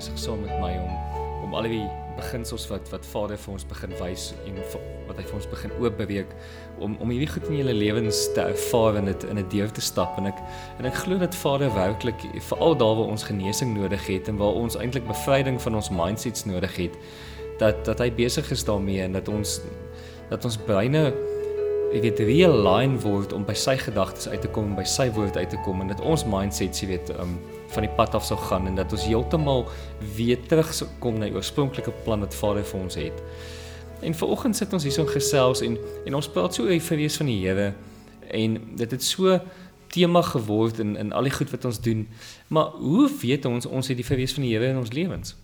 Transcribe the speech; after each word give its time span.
besig 0.00 0.18
saam 0.18 0.40
met 0.46 0.56
my 0.62 0.76
om 0.80 0.92
om 1.40 1.54
al 1.56 1.66
die 1.68 1.84
beginsels 2.18 2.66
wat 2.68 2.88
wat 2.92 3.06
Vader 3.08 3.38
vir 3.40 3.54
ons 3.54 3.64
begin 3.68 3.92
wys 3.98 4.26
en 4.48 4.58
wat 5.08 5.16
hy 5.18 5.24
vir 5.24 5.36
ons 5.38 5.48
begin 5.50 5.72
oopbreek 5.80 6.34
om 6.84 6.96
om 7.00 7.12
hierdie 7.12 7.28
goed 7.30 7.48
in 7.48 7.58
julle 7.60 7.74
lewens 7.76 8.20
te 8.36 8.44
ervaar 8.44 9.00
en 9.00 9.08
dit 9.10 9.24
in 9.32 9.40
'n 9.40 9.48
deur 9.52 9.72
te 9.72 9.80
stap. 9.80 10.18
En 10.18 10.26
ek 10.26 10.38
en 10.78 10.86
ek 10.86 11.00
glo 11.04 11.18
dat 11.18 11.34
Vader 11.34 11.72
werklik 11.74 12.20
veral 12.50 12.76
daar 12.76 12.96
waar 12.96 13.12
ons 13.16 13.24
genesing 13.24 13.74
nodig 13.76 14.06
het 14.06 14.28
en 14.28 14.36
waar 14.36 14.54
ons 14.62 14.76
eintlik 14.76 15.06
bevryding 15.06 15.60
van 15.60 15.74
ons 15.74 15.90
mindsets 15.90 16.44
nodig 16.44 16.76
het 16.76 16.96
dat 17.58 17.84
dat 17.84 17.98
hy 17.98 18.10
besig 18.10 18.50
is 18.50 18.64
daarmee 18.64 19.02
en 19.02 19.12
dat 19.12 19.28
ons 19.28 19.60
dat 20.30 20.44
ons 20.44 20.56
breine 20.56 21.12
jy 21.92 22.00
weet 22.00 22.20
realign 22.20 23.00
word 23.00 23.32
om 23.32 23.44
by 23.44 23.54
sy 23.54 23.76
gedagtes 23.76 24.28
uit 24.28 24.40
te 24.40 24.48
kom 24.48 24.76
by 24.76 24.84
sy 24.84 25.10
woord 25.10 25.36
uit 25.36 25.50
te 25.50 25.60
kom 25.64 25.80
en 25.80 25.88
dat 25.88 26.00
ons 26.00 26.24
mindsets 26.24 26.80
jy 26.80 26.88
weet 26.88 27.10
um, 27.18 27.38
van 27.74 27.86
die 27.86 27.92
pad 27.96 28.14
af 28.14 28.24
sou 28.26 28.38
gaan 28.38 28.66
en 28.66 28.78
dat 28.78 28.92
ons 28.92 29.06
heeltemal 29.06 29.66
weer 30.16 30.40
terug 30.48 30.72
sou 30.74 30.88
kom 31.02 31.18
na 31.18 31.30
die 31.30 31.36
oorspronklike 31.36 31.92
plan 32.04 32.24
wat 32.24 32.34
Vader 32.34 32.66
vir 32.66 32.80
ons 32.80 32.98
het. 32.98 33.22
En 34.00 34.16
vanoggend 34.16 34.56
sit 34.56 34.72
ons 34.72 34.86
hier 34.86 34.94
so 34.96 35.06
gesels 35.06 35.62
en 35.66 35.78
en 36.06 36.18
ons 36.18 36.30
praat 36.34 36.54
so 36.54 36.66
oor 36.66 36.74
die 36.74 36.82
vrees 36.82 37.18
van 37.20 37.28
die 37.30 37.40
Here 37.44 37.72
en 38.30 38.56
dit 38.78 38.90
het 38.90 39.04
so 39.04 39.38
tema 39.90 40.22
geword 40.22 40.78
in 40.78 40.96
in 40.96 41.12
al 41.12 41.26
die 41.28 41.34
goed 41.34 41.50
wat 41.50 41.64
ons 41.64 41.80
doen. 41.80 42.08
Maar 42.48 42.74
hoe 42.78 43.10
weet 43.20 43.44
ons 43.44 43.66
ons 43.66 43.88
het 43.88 43.96
die 43.96 44.06
vrees 44.06 44.34
van 44.34 44.46
die 44.46 44.54
Here 44.54 44.70
in 44.70 44.78
ons 44.78 44.92
lewens? 44.92 45.36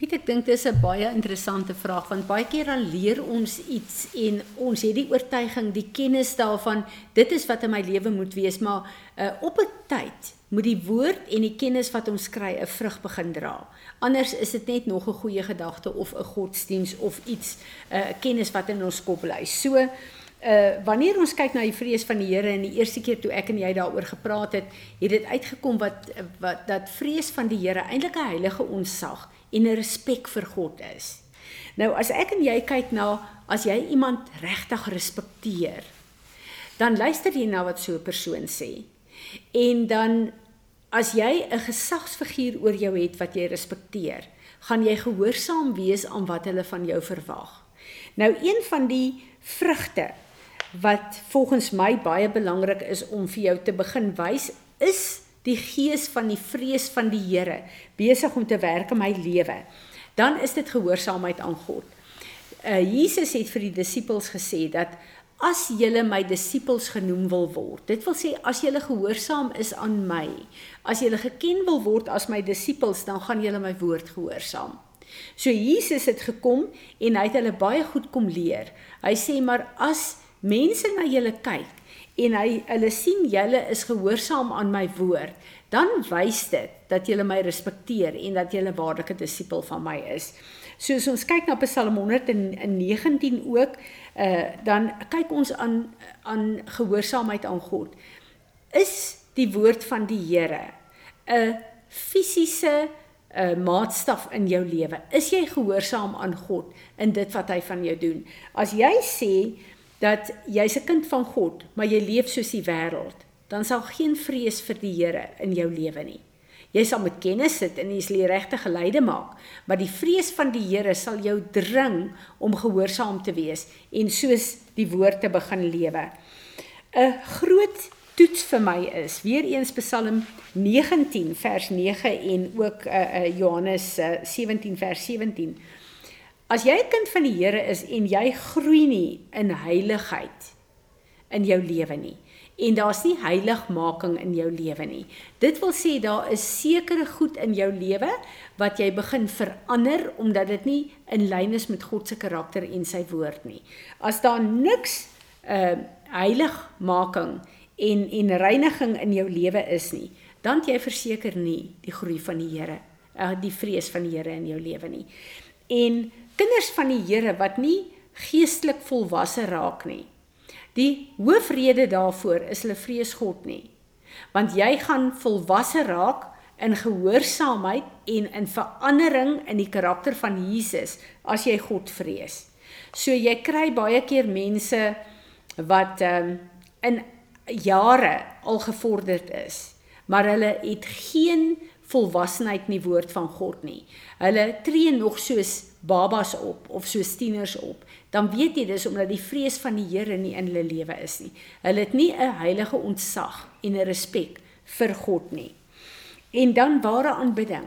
Piet, 0.00 0.14
ek 0.16 0.22
dink 0.24 0.46
dis 0.48 0.62
'n 0.64 0.80
baie 0.80 1.04
interessante 1.12 1.74
vraag 1.76 2.06
want 2.08 2.24
baie 2.24 2.46
keer 2.48 2.64
dan 2.64 2.88
leer 2.88 3.18
ons 3.20 3.58
iets 3.68 4.06
en 4.16 4.40
ons 4.56 4.82
het 4.82 4.94
die 4.96 5.04
oortuiging, 5.12 5.74
die 5.76 5.90
kennis 5.92 6.30
daarvan, 6.36 6.86
dit 7.12 7.32
is 7.36 7.44
wat 7.44 7.66
in 7.68 7.70
my 7.70 7.82
lewe 7.84 8.08
moet 8.08 8.32
wees, 8.32 8.58
maar 8.64 8.88
uh, 9.18 9.28
op 9.44 9.60
'n 9.60 9.68
tyd 9.92 10.32
moet 10.48 10.64
die 10.64 10.80
woord 10.86 11.28
en 11.28 11.42
die 11.42 11.54
kennis 11.54 11.90
wat 11.90 12.08
ons 12.08 12.30
kry 12.30 12.56
'n 12.56 12.66
vrug 12.66 12.96
begin 13.02 13.32
dra. 13.32 13.68
Anders 14.00 14.32
is 14.32 14.50
dit 14.50 14.66
net 14.66 14.86
nog 14.86 15.06
'n 15.06 15.20
goeie 15.20 15.42
gedagte 15.42 15.92
of 15.92 16.14
'n 16.14 16.24
godsdiens 16.24 16.96
of 16.96 17.20
iets 17.26 17.56
'n 17.90 17.96
uh, 17.96 18.04
kennis 18.20 18.50
wat 18.50 18.68
in 18.68 18.82
ons 18.84 19.04
kop 19.04 19.20
bly. 19.20 19.44
So 19.44 19.76
uh 20.40 20.80
wanneer 20.84 21.18
ons 21.18 21.34
kyk 21.34 21.52
na 21.52 21.60
die 21.60 21.76
vrees 21.76 22.04
van 22.04 22.16
die 22.16 22.34
Here 22.34 22.48
en 22.48 22.62
die 22.62 22.78
eerste 22.78 23.00
keer 23.00 23.20
toe 23.20 23.30
ek 23.30 23.50
en 23.50 23.58
jy 23.58 23.72
daaroor 23.76 24.06
gepraat 24.08 24.52
het, 24.52 24.64
het 25.00 25.10
dit 25.10 25.24
uitgekom 25.24 25.78
wat 25.78 26.08
wat 26.40 26.66
dat 26.66 26.88
vrees 26.88 27.28
van 27.30 27.48
die 27.48 27.58
Here 27.58 27.84
eintlik 27.84 28.16
'n 28.16 28.28
heilige 28.28 28.62
onsag 28.62 29.28
en 29.52 29.62
'n 29.66 29.76
respek 29.76 30.28
vir 30.28 30.46
God 30.46 30.80
is. 30.96 31.22
Nou 31.76 31.92
as 31.94 32.10
ek 32.10 32.32
en 32.32 32.44
jy 32.44 32.60
kyk 32.60 32.92
na 32.92 33.20
as 33.48 33.64
jy 33.64 33.88
iemand 33.90 34.28
regtig 34.40 34.88
respekteer, 34.88 35.84
dan 36.78 36.96
luister 36.96 37.32
jy 37.32 37.46
na 37.46 37.64
wat 37.64 37.78
so 37.78 37.92
'n 37.92 38.02
persoon 38.02 38.46
sê. 38.46 38.84
En 39.52 39.86
dan 39.86 40.32
as 40.90 41.12
jy 41.12 41.46
'n 41.50 41.58
gesagsfiguur 41.58 42.62
oor 42.62 42.74
jou 42.74 42.98
het 42.98 43.16
wat 43.18 43.34
jy 43.34 43.46
respekteer, 43.46 44.24
gaan 44.60 44.84
jy 44.84 44.96
gehoorsaam 44.96 45.74
wees 45.74 46.06
aan 46.06 46.26
wat 46.26 46.44
hulle 46.44 46.64
van 46.64 46.84
jou 46.86 47.02
verwag. 47.02 47.64
Nou 48.14 48.36
een 48.42 48.62
van 48.62 48.86
die 48.86 49.22
vrugte 49.40 50.10
wat 50.80 51.20
volgens 51.28 51.70
my 51.70 51.96
baie 51.98 52.28
belangrik 52.28 52.82
is 52.82 53.08
om 53.08 53.28
vir 53.28 53.42
jou 53.42 53.58
te 53.64 53.72
begin 53.72 54.14
wys, 54.14 54.52
is 54.78 55.19
die 55.48 55.56
gees 55.56 56.08
van 56.12 56.28
die 56.28 56.38
vrees 56.40 56.88
van 56.92 57.08
die 57.12 57.22
Here 57.22 57.62
besig 57.98 58.34
om 58.36 58.46
te 58.46 58.58
werk 58.60 58.92
in 58.92 59.00
my 59.00 59.12
lewe. 59.16 59.62
Dan 60.18 60.40
is 60.44 60.54
dit 60.56 60.68
gehoorsaamheid 60.68 61.40
aan 61.40 61.56
God. 61.66 61.86
Uh 62.60 62.80
Jesus 62.84 63.32
het 63.38 63.48
vir 63.48 63.70
die 63.70 63.76
disippels 63.80 64.28
gesê 64.34 64.66
dat 64.72 64.98
as 65.40 65.70
julle 65.72 66.02
my 66.04 66.20
disippels 66.28 66.90
genoem 66.92 67.24
wil 67.32 67.48
word. 67.54 67.86
Dit 67.88 68.04
wil 68.04 68.16
sê 68.18 68.34
as 68.44 68.60
julle 68.60 68.82
gehoorsaam 68.84 69.54
is 69.56 69.72
aan 69.72 70.02
my, 70.08 70.26
as 70.84 71.00
julle 71.00 71.16
geken 71.20 71.64
wil 71.64 71.80
word 71.86 72.10
as 72.12 72.28
my 72.28 72.42
disippels, 72.44 73.06
dan 73.08 73.22
gaan 73.24 73.40
julle 73.40 73.62
my 73.62 73.72
woord 73.80 74.12
gehoorsaam. 74.12 74.76
So 75.40 75.50
Jesus 75.50 76.04
het 76.06 76.20
gekom 76.22 76.68
en 77.00 77.16
hy 77.16 77.24
het 77.30 77.38
hulle 77.40 77.56
baie 77.56 77.82
goed 77.88 78.10
kom 78.12 78.28
leer. 78.30 78.68
Hy 79.00 79.16
sê 79.18 79.40
maar 79.42 79.70
as 79.80 80.20
mense 80.44 80.88
na 80.96 81.08
julle 81.08 81.32
kyk 81.40 81.79
en 82.26 82.36
hy 82.36 82.60
hulle 82.68 82.90
sien 82.92 83.26
julle 83.32 83.62
is 83.72 83.86
gehoorsaam 83.88 84.52
aan 84.52 84.72
my 84.72 84.86
woord, 84.98 85.34
dan 85.70 85.88
wys 86.10 86.48
dit 86.52 86.70
dat 86.90 87.06
julle 87.06 87.24
my 87.24 87.40
respekteer 87.46 88.16
en 88.18 88.40
dat 88.40 88.52
julle 88.52 88.74
waarlike 88.74 89.14
disipel 89.18 89.62
van 89.62 89.82
my 89.84 89.96
is. 90.14 90.32
So 90.80 90.96
as 90.96 91.06
ons 91.12 91.26
kyk 91.28 91.46
na 91.46 91.58
Psalm 91.60 91.98
119 92.00 93.42
ook, 93.46 93.76
uh 94.16 94.44
dan 94.64 94.90
kyk 95.12 95.30
ons 95.30 95.52
aan 95.52 95.94
aan 96.24 96.62
gehoorsaamheid 96.78 97.44
aan 97.46 97.60
God. 97.60 97.94
Is 98.72 99.20
die 99.38 99.50
woord 99.52 99.84
van 99.84 100.06
die 100.10 100.18
Here 100.18 100.72
'n 101.28 101.56
fisiese 101.88 102.88
'n 103.30 103.58
uh, 103.58 103.64
maatstaf 103.64 104.28
in 104.32 104.48
jou 104.48 104.64
lewe? 104.64 105.00
Is 105.10 105.30
jy 105.30 105.46
gehoorsaam 105.46 106.14
aan 106.16 106.34
God 106.36 106.72
in 106.96 107.12
dit 107.12 107.32
wat 107.32 107.48
hy 107.48 107.60
van 107.60 107.84
jou 107.84 107.96
doen? 107.98 108.26
As 108.54 108.72
jy 108.72 108.94
sê 109.02 109.34
dat 110.00 110.32
jy's 110.46 110.76
'n 110.76 110.84
kind 110.84 111.06
van 111.06 111.24
God, 111.24 111.64
maar 111.74 111.86
jy 111.86 112.00
leef 112.00 112.28
soos 112.28 112.50
die 112.50 112.64
wêreld, 112.64 113.26
dan 113.48 113.64
sal 113.64 113.80
geen 113.80 114.16
vrees 114.16 114.60
vir 114.60 114.76
die 114.80 114.94
Here 114.94 115.28
in 115.38 115.52
jou 115.52 115.68
lewe 115.70 116.04
nie. 116.04 116.20
Jy 116.70 116.84
sal 116.84 117.00
met 117.02 117.18
kennis 117.18 117.56
sit 117.58 117.78
en 117.78 117.90
jy 117.90 118.00
sal 118.00 118.16
die 118.16 118.26
regte 118.26 118.56
geleide 118.56 119.00
maak, 119.00 119.34
maar 119.66 119.76
die 119.76 119.90
vrees 119.90 120.30
van 120.30 120.52
die 120.54 120.62
Here 120.62 120.94
sal 120.94 121.18
jou 121.18 121.40
dring 121.52 122.12
om 122.38 122.54
gehoorsaam 122.54 123.22
te 123.22 123.32
wees 123.32 123.66
en 123.90 124.10
soos 124.10 124.56
die 124.74 124.86
woord 124.86 125.20
te 125.20 125.28
begin 125.28 125.70
lewe. 125.70 126.10
'n 126.94 127.12
Groot 127.22 127.90
toets 128.14 128.42
vir 128.42 128.60
my 128.60 128.78
is 129.02 129.22
weer 129.22 129.44
eens 129.44 129.72
Psalm 129.72 130.24
19 130.52 131.34
vers 131.34 131.70
9 131.70 132.20
en 132.20 132.52
ook 132.56 132.84
uh, 132.86 132.92
uh, 132.92 133.38
Johannes 133.38 133.98
uh, 133.98 134.18
17 134.22 134.76
vers 134.76 135.04
17. 135.04 135.56
As 136.50 136.64
jy 136.66 136.74
'n 136.74 136.90
kind 136.90 137.08
van 137.08 137.22
die 137.22 137.38
Here 137.38 137.62
is 137.70 137.84
en 137.86 138.06
jy 138.06 138.32
groei 138.32 138.86
nie 138.86 139.20
in 139.32 139.50
heiligheid 139.50 140.54
in 141.30 141.44
jou 141.44 141.62
lewe 141.62 141.96
nie, 141.96 142.16
en 142.60 142.76
daar's 142.76 143.02
nie 143.04 143.16
heiligmaking 143.22 144.16
in 144.20 144.34
jou 144.36 144.48
lewe 144.52 144.86
nie. 144.86 145.04
Dit 145.40 145.60
wil 145.62 145.72
sê 145.76 145.96
daar 146.02 146.28
is 146.32 146.42
sekere 146.42 147.06
goed 147.06 147.38
in 147.40 147.54
jou 147.56 147.70
lewe 147.72 148.10
wat 148.60 148.80
jy 148.80 148.90
begin 148.94 149.28
verander 149.28 150.10
omdat 150.20 150.50
dit 150.52 150.66
nie 150.68 150.82
in 151.12 151.28
lyn 151.30 151.54
is 151.56 151.68
met 151.72 151.86
God 151.88 152.08
se 152.08 152.18
karakter 152.20 152.66
en 152.66 152.84
sy 152.84 153.04
woord 153.10 153.46
nie. 153.48 153.62
As 154.00 154.20
daar 154.24 154.42
niks 154.42 155.06
uh 155.48 155.78
heiligmaking 156.10 157.36
en 157.78 158.00
en 158.10 158.36
reiniging 158.42 158.96
in 158.98 159.12
jou 159.14 159.28
lewe 159.30 159.60
is 159.70 159.92
nie, 159.94 160.10
dan 160.42 160.58
jy 160.66 160.74
verseker 160.82 161.36
nie 161.38 161.70
die 161.84 161.94
groei 161.94 162.18
van 162.18 162.42
die 162.42 162.50
Here, 162.58 162.80
uh 163.14 163.36
die 163.40 163.52
vrees 163.54 163.88
van 163.94 164.02
die 164.02 164.16
Here 164.18 164.34
in 164.34 164.48
jou 164.50 164.58
lewe 164.58 164.90
nie. 164.90 165.06
En 165.70 166.10
kinders 166.40 166.72
van 166.76 166.88
die 166.88 167.02
Here 167.04 167.36
wat 167.36 167.60
nie 167.60 167.90
geestelik 168.30 168.80
volwasse 168.88 169.44
raak 169.48 169.84
nie, 169.88 170.06
Die 170.78 171.12
hoofrede 171.18 171.86
daarvoor 171.90 172.46
is 172.52 172.62
hulle 172.64 172.76
vrees 172.78 173.14
God 173.18 173.46
nie. 173.48 173.70
Want 174.34 174.54
jy 174.58 174.76
gaan 174.84 175.10
volwasse 175.18 175.82
raak 175.86 176.28
in 176.60 176.76
gehoorsaamheid 176.76 177.86
en 178.14 178.28
in 178.36 178.46
verandering 178.50 179.40
in 179.50 179.58
die 179.58 179.70
karakter 179.72 180.14
van 180.14 180.38
Jesus 180.50 180.98
as 181.24 181.46
jy 181.48 181.56
God 181.62 181.90
vrees. 181.90 182.44
So 182.94 183.14
jy 183.14 183.40
kry 183.42 183.70
baie 183.74 184.02
keer 184.06 184.28
mense 184.30 184.80
wat 185.56 186.04
ehm 186.04 186.30
um, 186.30 186.38
in 186.80 187.02
jare 187.60 188.22
al 188.48 188.56
gevorderd 188.62 189.26
is, 189.36 189.74
maar 190.08 190.24
hulle 190.24 190.54
het 190.62 190.86
geen 190.86 191.58
volwassenheid 191.92 192.70
in 192.70 192.78
die 192.78 192.86
woord 192.86 193.12
van 193.12 193.26
God 193.28 193.66
nie. 193.66 193.82
Hulle 194.22 194.46
tree 194.64 194.94
nog 194.96 195.18
soos 195.20 195.69
babas 195.80 196.34
op 196.38 196.68
of 196.68 196.86
soos 196.86 197.14
tieners 197.16 197.56
op. 197.58 197.84
Dan 198.10 198.30
weet 198.30 198.56
jy 198.56 198.66
dis 198.68 198.86
omdat 198.86 199.08
die 199.08 199.20
vrees 199.20 199.58
van 199.58 199.78
die 199.80 199.86
Here 199.88 200.16
nie 200.16 200.34
in 200.36 200.50
hulle 200.50 200.64
lewe 200.64 200.96
is 201.02 201.18
nie. 201.20 201.32
Hulle 201.62 201.86
het 201.86 201.92
nie 201.92 202.12
'n 202.12 202.36
heilige 202.42 202.76
ontzag 202.76 203.48
en 203.62 203.72
'n 203.72 203.86
respek 203.86 204.40
vir 204.64 204.94
God 204.94 205.32
nie. 205.32 205.54
En 206.30 206.52
dan 206.52 206.80
ware 206.80 207.14
aanbidding. 207.14 207.66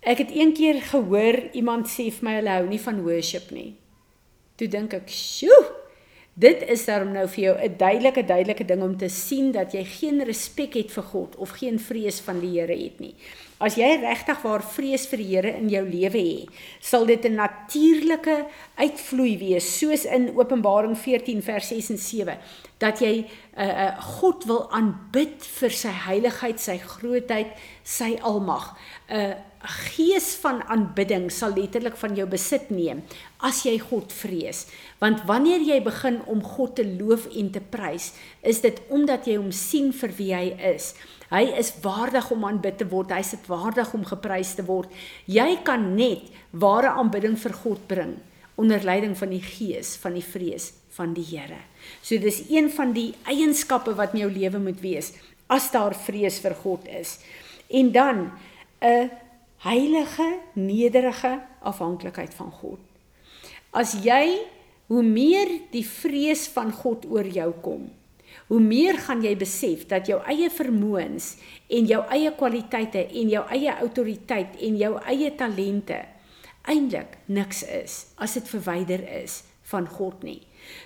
Ek 0.00 0.18
het 0.18 0.30
een 0.34 0.52
keer 0.52 0.82
gehoor 0.82 1.52
iemand 1.52 1.86
sê 1.88 2.10
vir 2.10 2.24
my 2.24 2.34
hulle 2.34 2.50
hou 2.50 2.66
nie 2.68 2.80
van 2.80 3.02
worship 3.02 3.50
nie. 3.50 3.74
Toe 4.56 4.68
dink 4.68 4.92
ek, 4.92 5.08
"Sjoe, 5.08 5.79
Dit 6.40 6.62
is 6.72 6.86
daarom 6.88 7.10
nou 7.12 7.26
vir 7.28 7.42
jou 7.44 7.54
'n 7.58 7.76
duidelike 7.76 8.24
duidelike 8.24 8.64
ding 8.64 8.82
om 8.82 8.96
te 8.96 9.08
sien 9.08 9.52
dat 9.52 9.72
jy 9.72 9.84
geen 9.84 10.24
respek 10.24 10.74
het 10.74 10.92
vir 10.92 11.02
God 11.02 11.36
of 11.36 11.50
geen 11.50 11.78
vrees 11.78 12.20
van 12.20 12.40
die 12.40 12.60
Here 12.60 12.76
het 12.84 13.00
nie. 13.00 13.14
As 13.58 13.74
jy 13.74 14.00
regtig 14.00 14.42
waar 14.42 14.62
vrees 14.62 15.06
vir 15.06 15.18
die 15.18 15.36
Here 15.36 15.56
in 15.56 15.68
jou 15.68 15.84
lewe 15.84 16.18
het, 16.18 16.48
sal 16.80 17.04
dit 17.06 17.24
'n 17.24 17.34
natuurlike 17.34 18.46
uitvloei 18.76 19.38
wees, 19.38 19.78
soos 19.78 20.04
in 20.04 20.36
Openbaring 20.36 20.96
14 20.98 21.42
vers 21.42 21.68
6 21.68 21.90
en 21.90 21.98
7, 21.98 22.38
dat 22.78 23.00
jy 23.00 23.16
'n 23.16 23.26
uh, 23.60 23.68
uh, 23.68 24.00
God 24.00 24.44
wil 24.44 24.72
aanbid 24.72 25.44
vir 25.44 25.70
sy 25.70 25.92
heiligheid, 25.92 26.60
sy 26.60 26.78
grootheid, 26.78 27.48
sy 27.82 28.18
almag. 28.22 28.76
'n 29.08 29.16
uh, 29.16 29.34
gees 29.60 30.32
van 30.40 30.62
aanbidding 30.72 31.26
sal 31.32 31.52
letterlik 31.52 31.96
van 32.00 32.14
jou 32.16 32.24
besit 32.30 32.70
neem 32.72 33.02
as 33.44 33.62
jy 33.66 33.76
God 33.82 34.12
vrees. 34.12 34.64
Want 35.00 35.26
wanneer 35.28 35.60
jy 35.60 35.80
begin 35.84 36.20
om 36.30 36.40
God 36.44 36.78
te 36.78 36.86
loof 36.86 37.26
en 37.36 37.50
te 37.52 37.60
prys, 37.60 38.12
is 38.40 38.62
dit 38.64 38.80
omdat 38.88 39.28
jy 39.28 39.36
hom 39.36 39.52
sien 39.52 39.92
vir 39.92 40.16
wie 40.16 40.32
hy 40.34 40.46
is. 40.72 40.94
Hy 41.30 41.44
is 41.60 41.74
waardig 41.84 42.30
om 42.32 42.48
aanbid 42.48 42.80
te 42.80 42.88
word. 42.88 43.12
Hy 43.12 43.20
is 43.20 43.36
waardig 43.46 43.92
om 43.94 44.08
geprys 44.08 44.56
te 44.58 44.64
word. 44.66 44.90
Jy 45.30 45.60
kan 45.64 45.92
net 45.94 46.32
ware 46.50 46.96
aanbidding 46.96 47.36
vir 47.38 47.54
God 47.62 47.86
bring 47.90 48.16
onder 48.60 48.82
leiding 48.84 49.14
van 49.16 49.30
die 49.32 49.44
gees 49.44 49.94
van 50.00 50.16
die 50.18 50.24
vrees 50.24 50.72
van 50.96 51.14
die 51.16 51.24
Here. 51.24 51.60
So 52.02 52.18
dis 52.20 52.42
een 52.50 52.68
van 52.72 52.92
die 52.92 53.14
eienskappe 53.28 53.94
wat 53.96 54.12
in 54.12 54.26
jou 54.26 54.32
lewe 54.32 54.60
moet 54.60 54.80
wees 54.82 55.14
as 55.50 55.70
daar 55.72 55.94
vrees 55.96 56.38
vir 56.42 56.54
God 56.60 56.84
is. 56.88 57.18
En 57.70 57.92
dan 57.92 58.32
'n 58.82 59.10
heilige, 59.64 60.26
nederige 60.52 61.40
afhanklikheid 61.60 62.34
van 62.34 62.52
God. 62.60 62.80
As 63.70 63.94
jy 64.04 64.40
hoe 64.90 65.02
meer 65.06 65.50
die 65.70 65.84
vrees 65.86 66.48
van 66.50 66.72
God 66.74 67.04
oor 67.06 67.26
jou 67.28 67.50
kom, 67.62 67.90
hoe 68.50 68.60
meer 68.62 68.98
gaan 68.98 69.22
jy 69.22 69.34
besef 69.38 69.84
dat 69.90 70.08
jou 70.10 70.18
eie 70.30 70.48
vermoëns 70.50 71.34
en 71.70 71.86
jou 71.86 72.00
eie 72.14 72.32
kwaliteite 72.38 73.04
en 73.06 73.30
jou 73.30 73.44
eie 73.54 73.76
autoriteit 73.82 74.56
en 74.58 74.78
jou 74.80 74.96
eie 75.12 75.30
talente 75.38 76.00
eintlik 76.68 77.18
niks 77.30 77.62
is 77.62 78.00
as 78.18 78.34
dit 78.38 78.50
verwyder 78.50 79.04
is 79.22 79.42
van 79.70 79.86
God 79.86 80.24
nie. 80.26 80.40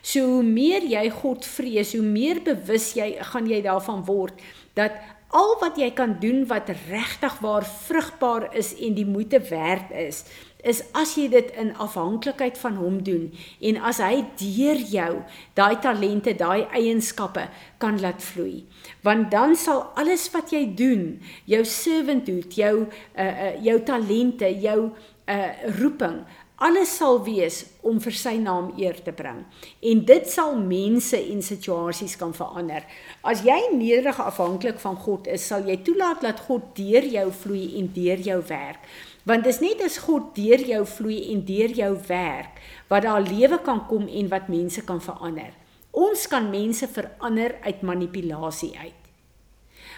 So 0.04 0.36
hoe 0.36 0.44
meer 0.44 0.84
jy 0.86 1.06
God 1.22 1.46
vrees, 1.48 1.94
hoe 1.96 2.04
meer 2.04 2.42
bewus 2.44 2.92
jy 2.98 3.14
gaan 3.32 3.48
jy 3.48 3.62
daarvan 3.64 4.04
word 4.06 4.44
dat 4.76 5.00
al 5.34 5.56
wat 5.60 5.78
jy 5.80 5.90
kan 5.98 6.16
doen 6.22 6.44
wat 6.46 6.70
regtig 6.86 7.38
waar 7.42 7.66
vrugbaar 7.66 8.48
is 8.54 8.70
en 8.78 8.94
die 8.94 9.06
moeite 9.06 9.40
werd 9.50 9.90
is, 9.90 10.22
is 10.64 10.80
as 10.96 11.16
jy 11.18 11.26
dit 11.32 11.50
in 11.60 11.74
afhanklikheid 11.82 12.56
van 12.60 12.78
hom 12.80 13.00
doen 13.04 13.26
en 13.60 13.80
as 13.90 13.98
hy 14.00 14.22
deur 14.40 14.78
jou 14.92 15.10
daai 15.58 15.74
talente, 15.84 16.32
daai 16.38 16.64
eienskappe 16.72 17.48
kan 17.82 17.98
laat 18.00 18.22
vloei. 18.24 18.62
Want 19.04 19.30
dan 19.34 19.58
sal 19.60 19.82
alles 20.00 20.28
wat 20.32 20.54
jy 20.54 20.64
doen, 20.78 21.18
jou 21.50 21.64
servanthood, 21.68 22.54
jou 22.54 22.86
uh, 22.86 23.26
uh 23.26 23.50
jou 23.64 23.76
talente, 23.84 24.48
jou 24.62 24.78
uh 25.24 25.50
roeping 25.80 26.22
alles 26.56 26.92
sal 26.96 27.18
wees 27.26 27.64
om 27.82 27.98
vir 28.00 28.14
sy 28.14 28.34
naam 28.38 28.70
eer 28.78 29.00
te 29.02 29.12
bring. 29.12 29.42
En 29.82 30.02
dit 30.06 30.28
sal 30.30 30.54
mense 30.60 31.18
en 31.18 31.42
situasies 31.42 32.14
kan 32.20 32.34
verander. 32.36 32.86
As 33.26 33.42
jy 33.46 33.58
nederig 33.74 34.20
afhanklik 34.22 34.78
van 34.82 34.96
God 34.96 35.26
is, 35.26 35.46
sal 35.46 35.66
jy 35.66 35.80
toelaat 35.82 36.22
dat 36.22 36.44
God 36.46 36.70
deur 36.78 37.06
jou 37.16 37.26
vloei 37.42 37.66
en 37.80 37.90
deur 37.94 38.22
jou 38.22 38.40
werk. 38.48 38.86
Want 39.24 39.46
dis 39.48 39.60
net 39.64 39.80
as 39.82 39.98
God 40.04 40.34
deur 40.36 40.62
jou 40.68 40.82
vloei 40.86 41.20
en 41.32 41.44
deur 41.48 41.72
jou 41.72 41.92
werk 42.08 42.60
wat 42.90 43.06
daar 43.06 43.24
lewe 43.24 43.58
kan 43.64 43.80
kom 43.88 44.04
en 44.06 44.28
wat 44.30 44.50
mense 44.52 44.84
kan 44.84 45.00
verander. 45.02 45.54
Ons 45.94 46.26
kan 46.30 46.50
mense 46.50 46.86
verander 46.90 47.56
uit 47.64 47.82
manipulasie 47.82 48.74
uit. 48.78 49.03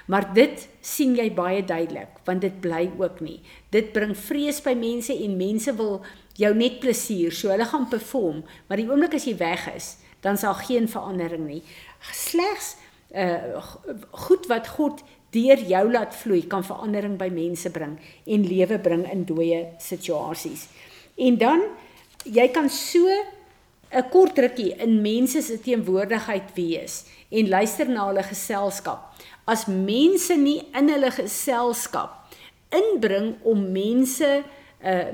Maar 0.06 0.28
dit 0.34 0.68
sien 0.80 1.16
jy 1.18 1.26
baie 1.34 1.64
duidelik 1.66 2.20
want 2.26 2.44
dit 2.44 2.60
bly 2.62 2.86
ook 2.98 3.20
nie. 3.20 3.40
Dit 3.74 3.92
bring 3.94 4.14
vrees 4.18 4.60
by 4.62 4.74
mense 4.78 5.14
en 5.14 5.36
mense 5.38 5.74
wil 5.78 6.00
jou 6.36 6.52
net 6.54 6.80
plesier, 6.82 7.32
so 7.32 7.48
hulle 7.48 7.64
gaan 7.66 7.88
perform, 7.88 8.42
maar 8.68 8.80
die 8.80 8.88
oomblik 8.90 9.16
as 9.16 9.24
jy 9.26 9.36
weg 9.40 9.66
is, 9.72 9.96
dan 10.20 10.36
sal 10.36 10.54
geen 10.66 10.88
verandering 10.90 11.46
nie. 11.48 11.62
Slegs 12.12 12.76
uh 13.14 13.62
goed 14.26 14.48
wat 14.50 14.66
God 14.74 15.02
deur 15.30 15.60
jou 15.68 15.84
laat 15.92 16.14
vloei 16.14 16.42
kan 16.50 16.64
verandering 16.66 17.14
by 17.20 17.28
mense 17.32 17.70
bring 17.70 17.94
en 18.26 18.46
lewe 18.46 18.78
bring 18.82 19.04
in 19.12 19.24
dooie 19.28 19.62
situasies. 19.82 20.66
En 21.16 21.38
dan 21.38 21.62
jy 22.26 22.48
kan 22.52 22.68
so 22.72 23.06
'n 23.90 24.08
kort 24.10 24.38
rukkie 24.38 24.74
in 24.76 25.00
mense 25.00 25.42
se 25.42 25.60
teenwoordigheid 25.60 26.54
wees 26.54 27.04
en 27.30 27.48
luister 27.48 27.88
na 27.88 28.06
hulle 28.06 28.22
geselskap. 28.22 29.12
As 29.46 29.66
mense 29.66 30.34
nie 30.36 30.66
in 30.74 30.88
hulle 30.90 31.10
geselskap 31.10 32.26
inbring 32.74 33.36
om 33.42 33.72
mense 33.72 34.42
uh 34.82 35.08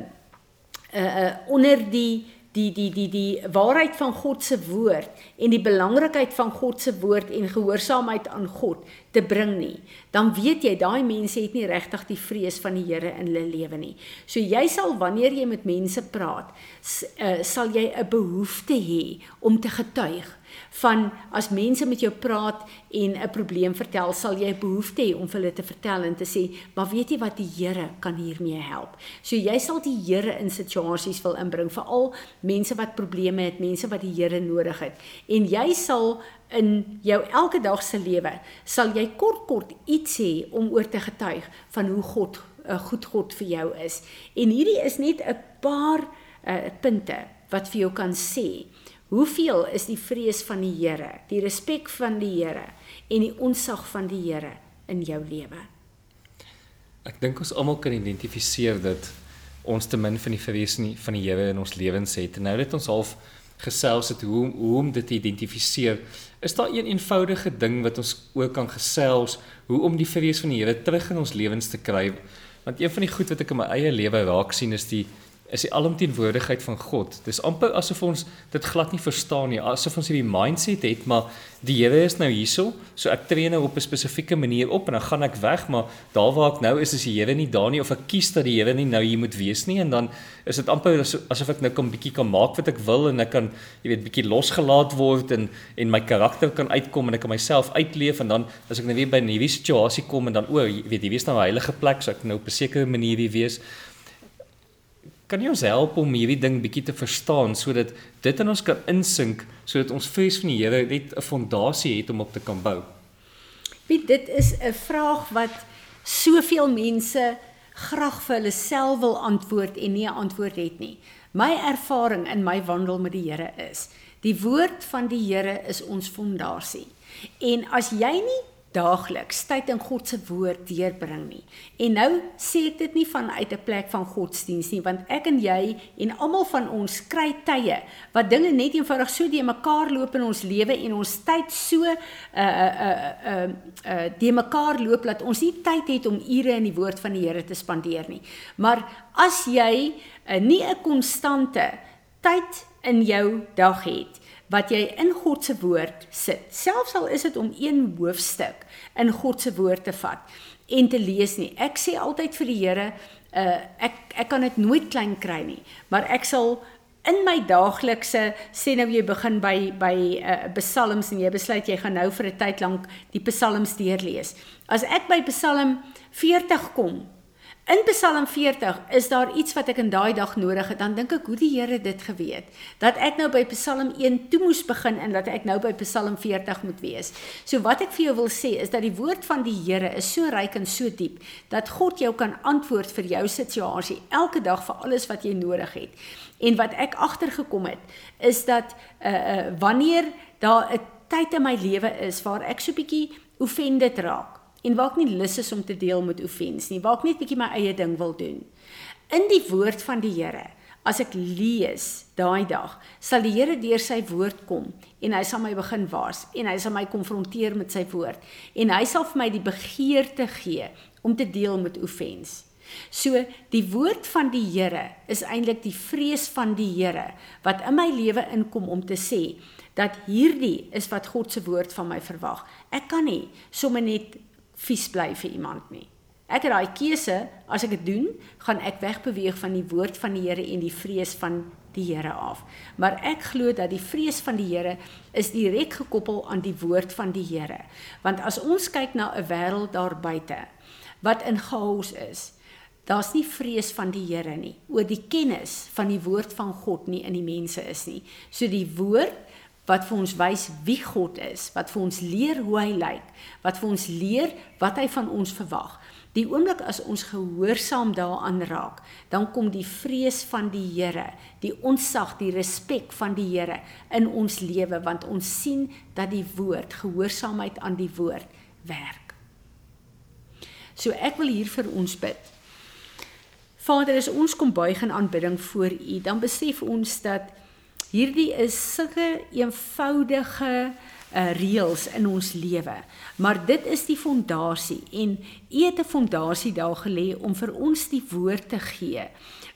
uh, 0.95 1.17
uh 1.25 1.33
onder 1.49 1.91
die 1.91 2.27
die 2.53 2.69
die 2.73 2.91
die 2.93 3.09
die 3.09 3.53
waarheid 3.53 3.97
van 3.97 4.13
God 4.13 4.45
se 4.45 4.59
woord 4.67 5.23
en 5.39 5.53
die 5.55 5.63
belangrikheid 5.63 6.35
van 6.37 6.51
God 6.53 6.81
se 6.85 6.93
woord 7.01 7.31
en 7.33 7.49
gehoorsaamheid 7.49 8.29
aan 8.29 8.49
God 8.49 8.85
te 9.13 9.23
bring 9.25 9.55
nie, 9.59 9.79
dan 10.13 10.33
weet 10.37 10.65
jy 10.65 10.75
daai 10.81 11.03
mense 11.05 11.41
het 11.41 11.57
nie 11.57 11.67
regtig 11.69 12.05
die 12.09 12.19
vrees 12.21 12.61
van 12.61 12.77
die 12.77 12.85
Here 12.93 13.13
in 13.17 13.31
hulle 13.31 13.47
lewe 13.49 13.79
nie. 13.81 13.95
So 14.27 14.41
jy 14.41 14.67
sal 14.69 14.97
wanneer 15.01 15.33
jy 15.33 15.47
met 15.49 15.65
mense 15.69 16.03
praat, 16.13 16.53
uh, 16.53 17.41
sal 17.43 17.73
jy 17.73 17.93
'n 17.93 18.09
behoefte 18.09 18.77
hê 18.77 19.21
om 19.41 19.61
te 19.61 19.69
getuig 19.69 20.29
van 20.71 21.11
as 21.31 21.49
mense 21.49 21.87
met 21.87 22.01
jou 22.01 22.13
praat 22.13 22.63
en 22.91 23.17
'n 23.17 23.31
probleem 23.31 23.75
vertel, 23.75 24.13
sal 24.13 24.35
jy 24.37 24.49
'n 24.49 24.61
behoefte 24.61 25.03
hê 25.03 25.15
om 25.15 25.29
vir 25.29 25.41
hulle 25.41 25.53
te 25.53 25.63
vertel 25.63 26.03
en 26.03 26.15
te 26.15 26.25
sê, 26.25 26.57
"Maar 26.75 26.89
weet 26.89 27.11
jy 27.11 27.19
wat 27.19 27.37
die 27.37 27.51
Here 27.57 27.91
kan 28.01 28.15
hiermee 28.15 28.61
help?" 28.61 28.97
So 29.23 29.37
jy 29.37 29.59
sal 29.59 29.81
die 29.81 29.99
Here 30.07 30.39
in 30.39 30.51
situasies 30.51 31.23
wil 31.23 31.35
inbring, 31.35 31.73
veral 31.73 32.15
mense 32.41 32.75
wat 32.75 32.95
probleme 32.95 33.43
het, 33.43 33.59
mense 33.61 33.89
wat 33.89 34.01
die 34.01 34.15
Here 34.15 34.41
nodig 34.41 34.79
het. 34.79 34.93
En 35.29 35.47
jy 35.47 35.73
sal 35.73 36.21
in 36.53 36.99
jou 37.03 37.23
elke 37.33 37.61
dag 37.61 37.83
se 37.83 37.99
lewe 37.99 38.33
sal 38.65 38.93
jy 38.97 39.07
kort 39.17 39.47
kort 39.49 39.73
iets 39.87 40.19
hê 40.21 40.33
om 40.53 40.71
oor 40.73 40.89
te 40.89 41.01
getuig 41.01 41.49
van 41.71 41.87
hoe 41.87 42.03
God 42.03 42.41
'n 42.63 42.71
uh, 42.71 42.79
goed 42.79 43.05
God 43.05 43.35
vir 43.35 43.49
jou 43.49 43.69
is. 43.85 44.03
En 44.37 44.49
hierdie 44.49 44.81
is 44.85 44.99
net 44.99 45.21
'n 45.21 45.37
paar 45.61 46.01
uh, 46.47 46.71
punte 46.81 47.17
wat 47.51 47.69
vir 47.69 47.81
jou 47.81 47.93
kan 47.93 48.13
sê 48.13 48.67
Hoeveel 49.13 49.67
is 49.77 49.85
die 49.91 49.99
vrees 50.01 50.39
van 50.49 50.63
die 50.65 50.73
Here, 50.73 51.11
die 51.29 51.43
respek 51.45 51.91
van 51.93 52.15
die 52.17 52.31
Here 52.39 52.65
en 53.13 53.21
die 53.21 53.35
onsag 53.45 53.83
van 53.91 54.07
die 54.09 54.23
Here 54.25 54.55
in 54.89 55.03
jou 55.05 55.19
lewe? 55.21 55.59
Ek 57.05 57.19
dink 57.21 57.43
ons 57.45 57.53
almal 57.53 57.77
kan 57.85 57.93
identifiseer 57.93 58.81
dat 58.81 59.11
ons 59.69 59.85
te 59.85 60.01
min 60.01 60.17
van 60.17 60.33
die 60.33 60.41
vrees 60.41 60.79
nie 60.81 60.95
van 60.97 61.19
die 61.19 61.27
Here 61.27 61.51
in 61.53 61.61
ons 61.61 61.77
lewens 61.77 62.17
het. 62.17 62.39
Nou 62.41 62.57
dat 62.57 62.73
ons 62.79 62.89
half 62.89 63.13
gesels 63.61 64.15
het 64.15 64.25
hoe 64.25 64.47
hoe 64.49 64.73
om 64.81 64.89
dit 64.97 65.05
te 65.07 65.19
identifiseer, 65.19 66.01
is 66.41 66.57
daar 66.57 66.73
een 66.73 66.89
eenvoudige 66.89 67.53
ding 67.53 67.83
wat 67.85 68.01
ons 68.01 68.15
ook 68.33 68.57
kan 68.57 68.71
gesels 68.73 69.37
hoe 69.69 69.83
om 69.85 70.01
die 70.01 70.09
vrees 70.09 70.41
van 70.41 70.57
die 70.57 70.63
Here 70.63 70.79
terug 70.89 71.11
in 71.13 71.21
ons 71.21 71.37
lewens 71.37 71.69
te 71.69 71.83
kry. 71.85 72.09
Want 72.65 72.81
een 72.81 72.97
van 72.97 73.05
die 73.05 73.13
goed 73.13 73.29
wat 73.29 73.45
ek 73.45 73.53
in 73.53 73.61
my 73.61 73.69
eie 73.77 73.93
lewe 73.93 74.25
raak 74.25 74.57
sien 74.57 74.73
is 74.73 74.89
die 74.89 75.05
is 75.53 75.67
die 75.67 75.73
alomteenwoordigheid 75.77 76.63
van 76.65 76.79
God. 76.81 77.19
Dis 77.27 77.43
amper 77.45 77.75
asof 77.77 78.01
ons 78.07 78.25
dit 78.55 78.69
glad 78.73 78.93
nie 78.95 79.01
verstaan 79.03 79.51
nie, 79.53 79.61
asof 79.61 79.99
ons 80.01 80.09
hierdie 80.09 80.25
mindset 80.25 80.87
het, 80.89 81.05
maar 81.11 81.29
die 81.63 81.77
Here 81.83 82.01
is 82.03 82.17
nou 82.19 82.27
hierso, 82.33 82.73
so 82.99 83.11
ek 83.13 83.29
tree 83.31 83.51
nou 83.53 83.61
op 83.67 83.77
'n 83.77 83.85
spesifieke 83.85 84.37
manier 84.37 84.71
op 84.71 84.89
en 84.89 84.95
dan 84.99 85.03
gaan 85.03 85.23
ek 85.23 85.37
weg, 85.37 85.69
maar 85.69 85.85
daar 86.15 86.33
waar 86.33 86.55
ek 86.55 86.61
nou 86.61 86.81
is, 86.81 86.95
is 86.95 87.05
die 87.05 87.21
Here 87.21 87.35
nie 87.35 87.47
daar 87.47 87.71
nie 87.71 87.81
of 87.81 87.91
ek 87.91 88.09
kies 88.09 88.33
dat 88.33 88.45
die 88.45 88.57
Here 88.59 88.75
nie 88.75 88.87
nou 88.87 89.03
hier 89.03 89.19
moet 89.19 89.37
wees 89.37 89.67
nie 89.67 89.79
en 89.79 89.91
dan 89.91 90.09
is 90.47 90.57
dit 90.57 90.69
amper 90.69 90.99
asof 91.01 91.49
ek 91.51 91.61
nou 91.61 91.71
kan 91.71 91.91
bietjie 91.91 92.13
kan 92.13 92.27
maak 92.27 92.57
wat 92.57 92.69
ek 92.69 92.79
wil 92.79 93.09
en 93.09 93.21
ek 93.21 93.31
kan 93.31 93.51
jy 93.85 93.93
weet 93.93 94.05
bietjie 94.05 94.27
losgelaat 94.27 94.97
word 94.97 95.31
en 95.31 95.49
en 95.77 95.91
my 95.91 96.01
karakter 96.01 96.51
kan 96.51 96.69
uitkom 96.69 97.09
en 97.09 97.15
ek 97.15 97.21
kan 97.21 97.31
myself 97.31 97.71
uitleef 97.77 98.21
en 98.21 98.29
dan 98.29 98.47
as 98.71 98.81
ek 98.81 98.87
nou 98.87 98.95
weer 98.95 99.11
by 99.11 99.21
'n 99.21 99.27
nuwe 99.27 99.49
situasie 99.49 100.05
kom 100.09 100.27
en 100.27 100.33
dan 100.33 100.47
o, 100.49 100.59
jy 100.59 100.83
weet 100.89 101.03
hier 101.03 101.13
is 101.13 101.27
nou 101.27 101.37
'n 101.37 101.43
heilige 101.43 101.73
plek, 101.73 102.03
so 102.03 102.11
ek 102.11 102.25
nou 102.25 102.37
op 102.37 102.47
'n 102.47 102.51
sekere 102.51 102.87
manier 102.87 103.19
hier 103.19 103.31
wees 103.31 103.61
kan 105.33 105.41
jy 105.41 105.49
ons 105.49 105.65
help 105.65 105.97
om 105.97 106.11
hierdie 106.13 106.37
ding 106.37 106.59
bietjie 106.61 106.83
te 106.91 106.93
verstaan 106.93 107.55
sodat 107.57 107.95
dit 108.21 108.41
in 108.45 108.53
ons 108.53 108.63
kan 108.67 108.83
insink 108.93 109.47
sodat 109.65 109.95
ons 109.97 110.09
vrees 110.13 110.37
van 110.43 110.51
die 110.53 110.59
Here 110.61 110.83
net 110.85 111.15
'n 111.17 111.25
fondasie 111.25 111.97
het 111.97 112.11
om 112.11 112.21
op 112.21 112.33
te 112.33 112.41
kan 112.41 112.61
bou. 112.61 112.83
Piet, 113.89 114.07
dit 114.07 114.29
is 114.29 114.53
'n 114.61 114.73
vraag 114.73 115.33
wat 115.33 115.57
soveel 116.05 116.69
mense 116.69 117.39
graag 117.75 118.23
vir 118.23 118.37
hulle 118.37 118.51
self 118.51 119.01
wil 119.01 119.17
antwoord 119.17 119.77
en 119.77 119.93
nie 119.93 120.07
'n 120.07 120.15
antwoord 120.15 120.57
het 120.57 120.79
nie. 120.79 120.99
My 121.33 121.57
ervaring 121.65 122.29
in 122.29 122.45
my 122.45 122.61
wandel 122.65 122.99
met 122.99 123.13
die 123.13 123.31
Here 123.31 123.53
is, 123.71 123.89
die 124.21 124.37
woord 124.37 124.85
van 124.85 125.09
die 125.09 125.35
Here 125.35 125.63
is 125.67 125.83
ons 125.83 126.09
fondasie. 126.09 126.87
En 127.41 127.65
as 127.71 127.91
jy 127.91 128.13
nie 128.13 128.43
daagliks 128.73 129.43
tyd 129.49 129.69
in 129.73 129.81
God 129.81 130.09
se 130.09 130.19
woord 130.29 130.65
deurbring 130.69 131.27
nie. 131.29 131.43
En 131.85 131.97
nou 131.99 132.09
sê 132.41 132.65
ek 132.71 132.79
dit 132.81 132.95
nie 133.01 133.07
vanuit 133.07 133.53
'n 133.53 133.65
plek 133.65 133.91
van 133.91 134.05
godsdiens 134.05 134.71
nie, 134.73 134.81
want 134.81 135.01
ek 135.09 135.27
en 135.27 135.39
jy 135.41 135.77
en 135.99 136.17
almal 136.19 136.45
van 136.45 136.69
ons 136.69 137.01
kry 137.09 137.35
tye 137.45 137.83
wat 138.13 138.31
dinge 138.31 138.53
net 138.53 138.75
eenvoudig 138.75 139.11
so 139.11 139.29
die 139.29 139.43
mekaar 139.43 139.91
loop 139.91 140.15
in 140.15 140.23
ons 140.23 140.43
lewe 140.43 140.77
en 140.85 140.93
ons 140.93 141.17
tyd 141.25 141.51
so 141.51 141.85
uh 141.85 141.97
uh 142.37 142.73
uh 142.89 143.13
uh, 143.27 143.49
uh 143.85 144.09
die 144.19 144.33
mekaar 144.33 144.81
loop 144.81 145.03
dat 145.03 145.23
ons 145.23 145.41
nie 145.41 145.63
tyd 145.63 145.89
het 145.89 146.07
om 146.07 146.21
ure 146.29 146.57
in 146.57 146.65
die 146.65 146.75
woord 146.75 147.01
van 147.01 147.13
die 147.13 147.23
Here 147.23 147.45
te 147.45 147.55
spandeer 147.55 148.09
nie. 148.09 148.23
Maar 148.57 148.83
as 149.15 149.45
jy 149.47 149.95
uh, 150.29 150.41
nie 150.41 150.63
'n 150.63 150.83
konstante 150.83 151.79
tyd 152.21 152.67
in 152.83 153.03
jou 153.03 153.47
dag 153.55 153.85
het 153.85 154.22
wat 154.53 154.73
jy 154.73 154.85
in 155.01 155.13
God 155.17 155.45
se 155.45 155.57
woord 155.63 156.07
sit. 156.11 156.45
Selfs 156.53 156.95
al 156.99 157.09
is 157.09 157.25
dit 157.27 157.37
om 157.41 157.53
een 157.59 157.85
hoofstuk 157.99 158.67
in 159.01 159.13
God 159.23 159.41
se 159.41 159.55
woord 159.57 159.87
te 159.89 159.95
vat 160.03 160.21
en 160.73 160.89
te 160.89 161.01
lees 161.01 161.39
nie. 161.41 161.53
Ek 161.61 161.81
sê 161.81 161.97
altyd 162.01 162.37
vir 162.39 162.53
die 162.53 162.61
Here, 162.63 162.93
uh 163.33 163.59
ek 163.81 164.15
ek 164.23 164.29
kan 164.29 164.45
dit 164.45 164.57
nooit 164.61 164.91
klein 164.93 165.17
kry 165.21 165.41
nie, 165.47 165.63
maar 165.89 166.05
ek 166.13 166.27
sal 166.29 166.59
in 167.09 167.23
my 167.27 167.39
daaglikse 167.49 168.29
sê 168.55 168.75
nou 168.79 168.87
jy 168.93 169.03
begin 169.07 169.41
by 169.43 169.57
by 169.81 169.95
uh, 170.21 170.37
psalms 170.59 171.11
en 171.15 171.23
jy 171.25 171.33
besluit 171.35 171.69
jy 171.69 171.79
gaan 171.81 171.97
nou 171.99 172.11
vir 172.11 172.27
'n 172.31 172.39
tyd 172.39 172.61
lank 172.61 172.87
die 173.13 173.25
psalms 173.27 173.75
deurlees. 173.77 174.37
As 174.69 174.85
ek 174.85 175.09
by 175.09 175.23
Psalm 175.27 175.83
40 176.13 176.75
kom, 176.75 177.07
In 177.65 177.79
Psalm 177.85 178.27
40 178.27 178.81
is 178.91 179.09
daar 179.09 179.37
iets 179.37 179.53
wat 179.55 179.69
ek 179.71 179.79
in 179.79 179.91
daai 179.91 180.13
dag 180.19 180.33
nodig 180.37 180.67
het. 180.73 180.81
Dan 180.81 180.97
dink 180.99 181.13
ek 181.15 181.29
hoe 181.31 181.37
die 181.39 181.51
Here 181.53 181.77
dit 181.79 182.01
geweet 182.03 182.49
dat 182.83 182.97
ek 182.99 183.21
nou 183.21 183.29
by 183.31 183.45
Psalm 183.53 183.93
1 183.95 184.17
toe 184.33 184.41
moes 184.43 184.65
begin 184.67 184.99
en 184.99 185.15
dat 185.15 185.31
ek 185.31 185.47
nou 185.47 185.61
by 185.63 185.71
Psalm 185.79 186.17
40 186.19 186.65
moet 186.67 186.83
wees. 186.83 187.13
So 187.47 187.63
wat 187.63 187.85
ek 187.87 187.95
vir 187.95 188.09
jou 188.09 188.17
wil 188.19 188.33
sê 188.35 188.57
is 188.65 188.75
dat 188.75 188.83
die 188.83 188.91
woord 188.99 189.23
van 189.29 189.47
die 189.47 189.55
Here 189.55 189.93
is 189.95 190.11
so 190.11 190.27
ryk 190.35 190.59
en 190.59 190.67
so 190.67 190.91
diep 190.91 191.23
dat 191.55 191.71
God 191.79 192.03
jou 192.03 192.11
kan 192.19 192.35
antwoord 192.43 192.91
vir 192.99 193.13
jou 193.15 193.23
situasie 193.31 194.01
elke 194.11 194.43
dag 194.43 194.67
vir 194.67 194.83
alles 194.83 195.07
wat 195.07 195.23
jy 195.23 195.39
nodig 195.39 195.79
het. 195.79 196.05
En 196.43 196.59
wat 196.59 196.75
ek 196.75 196.99
agtergekom 196.99 197.71
het 197.71 197.99
is 198.19 198.43
dat 198.51 198.75
uh 198.99 199.15
uh 199.15 199.49
wanneer 199.63 200.11
daar 200.43 200.67
'n 200.67 200.83
tyd 201.07 201.39
in 201.39 201.47
my 201.47 201.55
lewe 201.55 201.95
is 202.11 202.23
waar 202.27 202.43
ek 202.43 202.61
so 202.61 202.75
bietjie 202.75 203.13
offended 203.39 204.03
raak 204.03 204.42
en 204.63 204.79
waar 204.79 204.93
ek 204.93 205.01
nie 205.03 205.19
lus 205.19 205.39
is 205.43 205.53
om 205.55 205.63
te 205.67 205.77
deel 205.79 206.03
met 206.07 206.23
offens 206.25 206.71
nie, 206.71 206.81
waar 206.83 207.01
ek 207.01 207.07
net 207.11 207.23
bietjie 207.23 207.39
my 207.39 207.51
eie 207.59 207.75
ding 207.77 207.97
wil 208.01 208.15
doen. 208.19 208.43
In 209.13 209.27
die 209.31 209.43
woord 209.51 209.83
van 209.85 210.01
die 210.01 210.15
Here, 210.15 210.47
as 210.89 210.99
ek 211.03 211.15
lees 211.15 212.07
daai 212.19 212.47
dag, 212.49 212.79
sal 213.03 213.23
die 213.23 213.35
Here 213.35 213.59
deur 213.61 213.83
sy 213.83 214.01
woord 214.09 214.47
kom 214.49 214.71
en 215.03 215.15
hy 215.15 215.23
sal 215.27 215.43
my 215.43 215.53
begin 215.59 215.85
waars 215.91 216.25
en 216.39 216.49
hy 216.51 216.57
sal 216.63 216.75
my 216.75 216.87
konfronteer 216.91 217.55
met 217.59 217.75
sy 217.75 217.85
woord 217.93 218.23
en 218.59 218.73
hy 218.75 218.83
sal 218.89 219.07
vir 219.13 219.21
my 219.23 219.29
die 219.35 219.45
begeerte 219.45 220.27
gee 220.41 220.71
om 221.07 221.15
te 221.19 221.27
deel 221.29 221.59
met 221.63 221.79
offens. 221.83 222.43
So 222.91 223.21
die 223.53 223.63
woord 223.73 224.07
van 224.09 224.31
die 224.33 224.45
Here 224.55 224.89
is 225.11 225.25
eintlik 225.27 225.63
die 225.67 225.75
vrees 225.77 226.29
van 226.33 226.57
die 226.59 226.71
Here 226.79 227.13
wat 227.45 227.65
in 227.69 227.77
my 227.77 227.89
lewe 227.93 228.25
inkom 228.35 228.71
om 228.73 228.83
te 228.87 228.99
sê 228.99 229.37
dat 229.79 229.97
hierdie 230.07 230.69
is 230.77 230.89
wat 230.93 231.09
God 231.13 231.33
se 231.33 231.43
woord 231.47 231.73
van 231.73 231.89
my 231.95 232.01
verwag. 232.05 232.43
Ek 232.73 232.91
kan 232.93 233.07
nie 233.09 233.31
sommer 233.51 233.85
net 233.85 234.19
vies 234.63 234.89
bly 234.93 235.13
vir 235.19 235.35
iemand 235.35 235.71
nie. 235.75 235.89
Ek 236.33 236.47
het 236.47 236.55
daai 236.55 236.73
keuse, 236.73 237.17
as 237.53 237.65
ek 237.67 237.75
dit 237.75 237.83
doen, 237.91 238.07
gaan 238.47 238.63
ek 238.65 238.81
wegbeweeg 238.81 239.37
van 239.37 239.53
die 239.53 239.67
woord 239.69 239.99
van 240.01 240.15
die 240.17 240.25
Here 240.25 240.45
en 240.55 240.63
die 240.65 240.73
vrees 240.73 241.13
van 241.21 241.43
die 241.77 241.85
Here 241.91 242.13
af. 242.13 242.41
Maar 242.81 243.01
ek 243.05 243.27
glo 243.33 243.53
dat 243.57 243.73
die 243.73 243.81
vrees 243.83 244.23
van 244.25 244.39
die 244.41 244.49
Here 244.49 244.79
is 245.13 245.33
direk 245.35 245.77
gekoppel 245.83 246.23
aan 246.31 246.41
die 246.45 246.55
woord 246.63 246.95
van 246.97 247.13
die 247.13 247.27
Here. 247.27 247.61
Want 248.05 248.23
as 248.25 248.41
ons 248.41 248.71
kyk 248.73 248.95
na 248.95 249.13
'n 249.13 249.29
wêreld 249.29 249.73
daar 249.73 249.97
buite 250.01 250.49
wat 251.03 251.23
in 251.27 251.37
chaos 251.37 251.93
is, 251.93 252.33
daar's 252.87 253.13
nie 253.13 253.25
vrees 253.25 253.73
van 253.73 253.91
die 253.91 254.07
Here 254.07 254.37
nie 254.37 254.57
oor 254.69 254.85
die 254.85 255.05
kennis 255.09 255.69
van 255.75 255.89
die 255.89 256.01
woord 256.01 256.33
van 256.33 256.53
God 256.53 256.87
nie 256.87 257.03
in 257.05 257.13
die 257.13 257.23
mense 257.23 257.61
is 257.61 257.87
nie. 257.87 258.03
So 258.31 258.47
die 258.47 258.67
woord 258.77 259.15
wat 259.71 259.85
vir 259.87 259.99
ons 260.03 260.15
wys 260.19 260.49
wie 260.67 260.81
God 260.83 261.21
is, 261.23 261.51
wat 261.55 261.71
vir 261.71 261.83
ons 261.85 262.01
leer 262.03 262.41
hoe 262.43 262.57
hy 262.59 262.71
lyk, 262.75 263.11
wat 263.45 263.61
vir 263.61 263.69
ons 263.71 263.87
leer 263.91 264.33
wat 264.59 264.81
hy 264.81 264.89
van 264.91 265.11
ons 265.11 265.35
verwag. 265.37 265.77
Die 266.13 266.27
oomblik 266.29 266.61
as 266.69 266.83
ons 266.83 267.07
gehoorsaam 267.09 267.95
daaraan 267.97 268.43
raak, 268.51 268.83
dan 269.09 269.31
kom 269.33 269.49
die 269.55 269.65
vrees 269.65 270.21
van 270.29 270.51
die 270.53 270.67
Here, 270.75 271.07
die 271.41 271.55
onsag, 271.63 272.19
die 272.19 272.33
respek 272.35 272.93
van 272.93 273.15
die 273.17 273.29
Here 273.31 273.63
in 273.95 274.11
ons 274.11 274.41
lewe 274.43 274.83
want 274.85 275.07
ons 275.09 275.31
sien 275.43 275.71
dat 275.97 276.11
die 276.13 276.27
woord, 276.37 276.75
gehoorsaamheid 276.83 277.63
aan 277.63 277.79
die 277.79 277.91
woord 277.97 278.29
werk. 278.69 279.15
So 280.75 280.91
ek 280.91 281.21
wil 281.23 281.31
hier 281.31 281.49
vir 281.49 281.71
ons 281.71 281.95
bid. 282.01 282.31
Vader, 283.63 283.95
as 283.95 284.11
ons 284.11 284.35
kom 284.35 284.51
buig 284.51 284.81
in 284.83 284.91
aanbidding 284.91 285.39
voor 285.39 285.71
U, 285.71 285.99
dan 286.03 286.19
besef 286.19 286.65
ons 286.67 286.97
dat 287.05 287.31
Hierdie 287.93 288.31
is 288.41 288.55
sulke 288.57 289.21
eenvoudige 289.37 290.53
uh, 290.73 291.25
reëls 291.37 291.91
in 291.93 292.07
ons 292.09 292.31
lewe, 292.33 292.79
maar 293.21 293.37
dit 293.45 293.67
is 293.69 293.83
die 293.85 293.99
fondasie 294.01 294.79
en 294.97 295.19
U 295.53 295.65
het 295.67 295.79
'n 295.79 295.85
fondasie 295.85 296.55
daar 296.57 296.77
gelê 296.87 297.13
om 297.21 297.35
vir 297.35 297.53
ons 297.53 297.89
die 297.93 298.03
woord 298.09 298.49
te 298.49 298.59
gee 298.59 299.05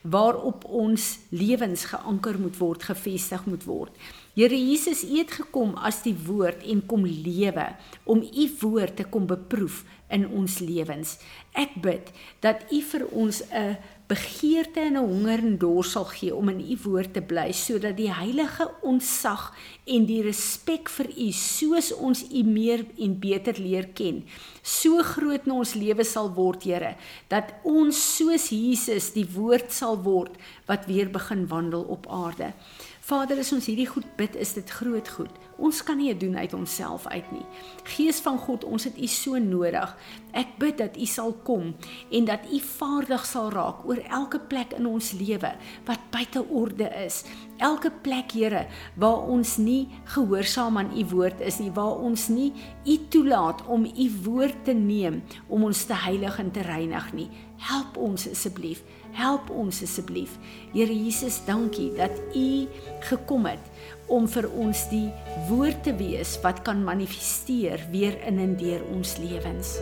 waarop 0.03 0.65
ons 0.65 1.19
lewens 1.31 1.85
geanker 1.85 2.39
moet 2.39 2.59
word, 2.59 2.83
gefestig 2.83 3.47
moet 3.47 3.65
word. 3.65 3.93
Here 4.37 4.53
Jesus, 4.53 5.01
U 5.09 5.15
het 5.17 5.31
gekom 5.33 5.71
as 5.81 6.03
die 6.05 6.13
woord 6.27 6.61
en 6.69 6.83
kom 6.85 7.07
lewe 7.09 7.71
om 8.05 8.19
U 8.21 8.45
woord 8.61 8.99
te 8.99 9.07
kom 9.09 9.25
beproef 9.31 9.79
in 10.13 10.27
ons 10.29 10.59
lewens. 10.61 11.15
Ek 11.57 11.73
bid 11.81 12.11
dat 12.45 12.67
U 12.69 12.83
vir 12.85 13.07
ons 13.17 13.41
'n 13.49 13.79
begeerte 14.07 14.81
en 14.81 14.97
'n 14.97 15.09
honger 15.09 15.39
en 15.39 15.59
dors 15.59 15.91
sal 15.91 16.05
gee 16.05 16.35
om 16.35 16.49
in 16.49 16.61
u 16.61 16.77
woord 16.83 17.13
te 17.13 17.21
bly 17.21 17.53
sodat 17.53 17.97
die 17.97 18.13
heilige 18.13 18.71
onsag 18.83 19.55
en 19.85 20.07
die 20.07 20.23
respek 20.23 20.89
vir 20.89 21.09
u 21.11 21.33
soos 21.33 21.93
ons 21.93 22.23
u 22.31 22.43
meer 22.43 22.87
en 22.99 23.19
beter 23.19 23.59
leer 23.59 23.89
ken 23.95 24.23
so 24.63 25.03
groot 25.03 25.47
in 25.47 25.53
ons 25.53 25.75
lewe 25.75 26.05
sal 26.05 26.31
word 26.35 26.63
Here 26.63 26.95
dat 27.29 27.55
ons 27.65 28.17
soos 28.17 28.49
Jesus 28.51 29.11
die 29.13 29.27
woord 29.35 29.73
sal 29.73 29.99
word 30.03 30.39
wat 30.67 30.87
weer 30.87 31.11
begin 31.11 31.47
wandel 31.49 31.83
op 31.83 32.07
aarde 32.07 32.53
Vader, 33.07 33.39
as 33.39 33.53
ons 33.55 33.69
hierdie 33.71 33.87
goed 33.87 34.07
bid, 34.19 34.35
is 34.35 34.57
dit 34.57 34.71
groot 34.81 35.09
goed. 35.15 35.35
Ons 35.63 35.79
kan 35.87 35.95
nie 35.95 36.09
dit 36.11 36.25
doen 36.25 36.35
uit 36.41 36.55
onsself 36.59 37.05
uit 37.07 37.29
nie. 37.31 37.45
Gees 37.93 38.19
van 38.25 38.35
God, 38.43 38.65
ons 38.67 38.83
het 38.89 38.97
U 38.99 39.07
so 39.07 39.39
nodig. 39.39 39.93
Ek 40.35 40.57
bid 40.59 40.81
dat 40.81 40.99
U 40.99 41.07
sal 41.07 41.31
kom 41.47 41.69
en 42.11 42.27
dat 42.27 42.49
U 42.51 42.59
vaardig 42.59 43.23
sal 43.29 43.53
raak 43.55 43.87
oor 43.87 44.03
elke 44.11 44.41
plek 44.51 44.75
in 44.75 44.91
ons 44.91 45.13
lewe 45.21 45.53
wat 45.87 46.11
buite 46.11 46.43
orde 46.51 46.91
is. 47.05 47.23
Elke 47.63 47.95
plek, 48.03 48.35
Here, 48.35 48.67
waar 48.99 49.31
ons 49.31 49.55
nie 49.63 49.87
gehoorsaam 50.17 50.83
aan 50.83 50.91
U 50.91 51.07
woord 51.15 51.47
is 51.47 51.61
nie, 51.63 51.71
waar 51.71 52.03
ons 52.03 52.27
nie 52.29 52.51
U 52.91 52.99
toelaat 53.15 53.63
om 53.71 53.87
U 53.87 54.11
woord 54.27 54.67
te 54.67 54.75
neem 54.75 55.23
om 55.47 55.71
ons 55.71 55.87
te 55.87 55.95
heilig 55.95 56.43
en 56.43 56.51
te 56.51 56.67
reinig 56.67 57.13
nie. 57.15 57.31
Help 57.71 58.03
ons 58.03 58.27
asseblief. 58.35 58.83
Help 59.17 59.49
ons 59.49 59.81
asseblief. 59.81 60.35
Here 60.75 60.93
Jesus, 60.93 61.39
dankie 61.47 61.89
dat 61.97 62.13
U 62.37 62.67
gekom 63.09 63.49
het 63.49 63.71
om 64.13 64.29
vir 64.29 64.49
ons 64.53 64.83
die 64.93 65.09
woord 65.49 65.87
te 65.87 65.95
wees 65.97 66.37
wat 66.45 66.61
kan 66.67 66.85
manifesteer 66.85 67.81
weer 67.95 68.21
in 68.29 68.43
en 68.45 68.59
deur 68.61 68.85
ons 68.93 69.17
lewens. 69.23 69.79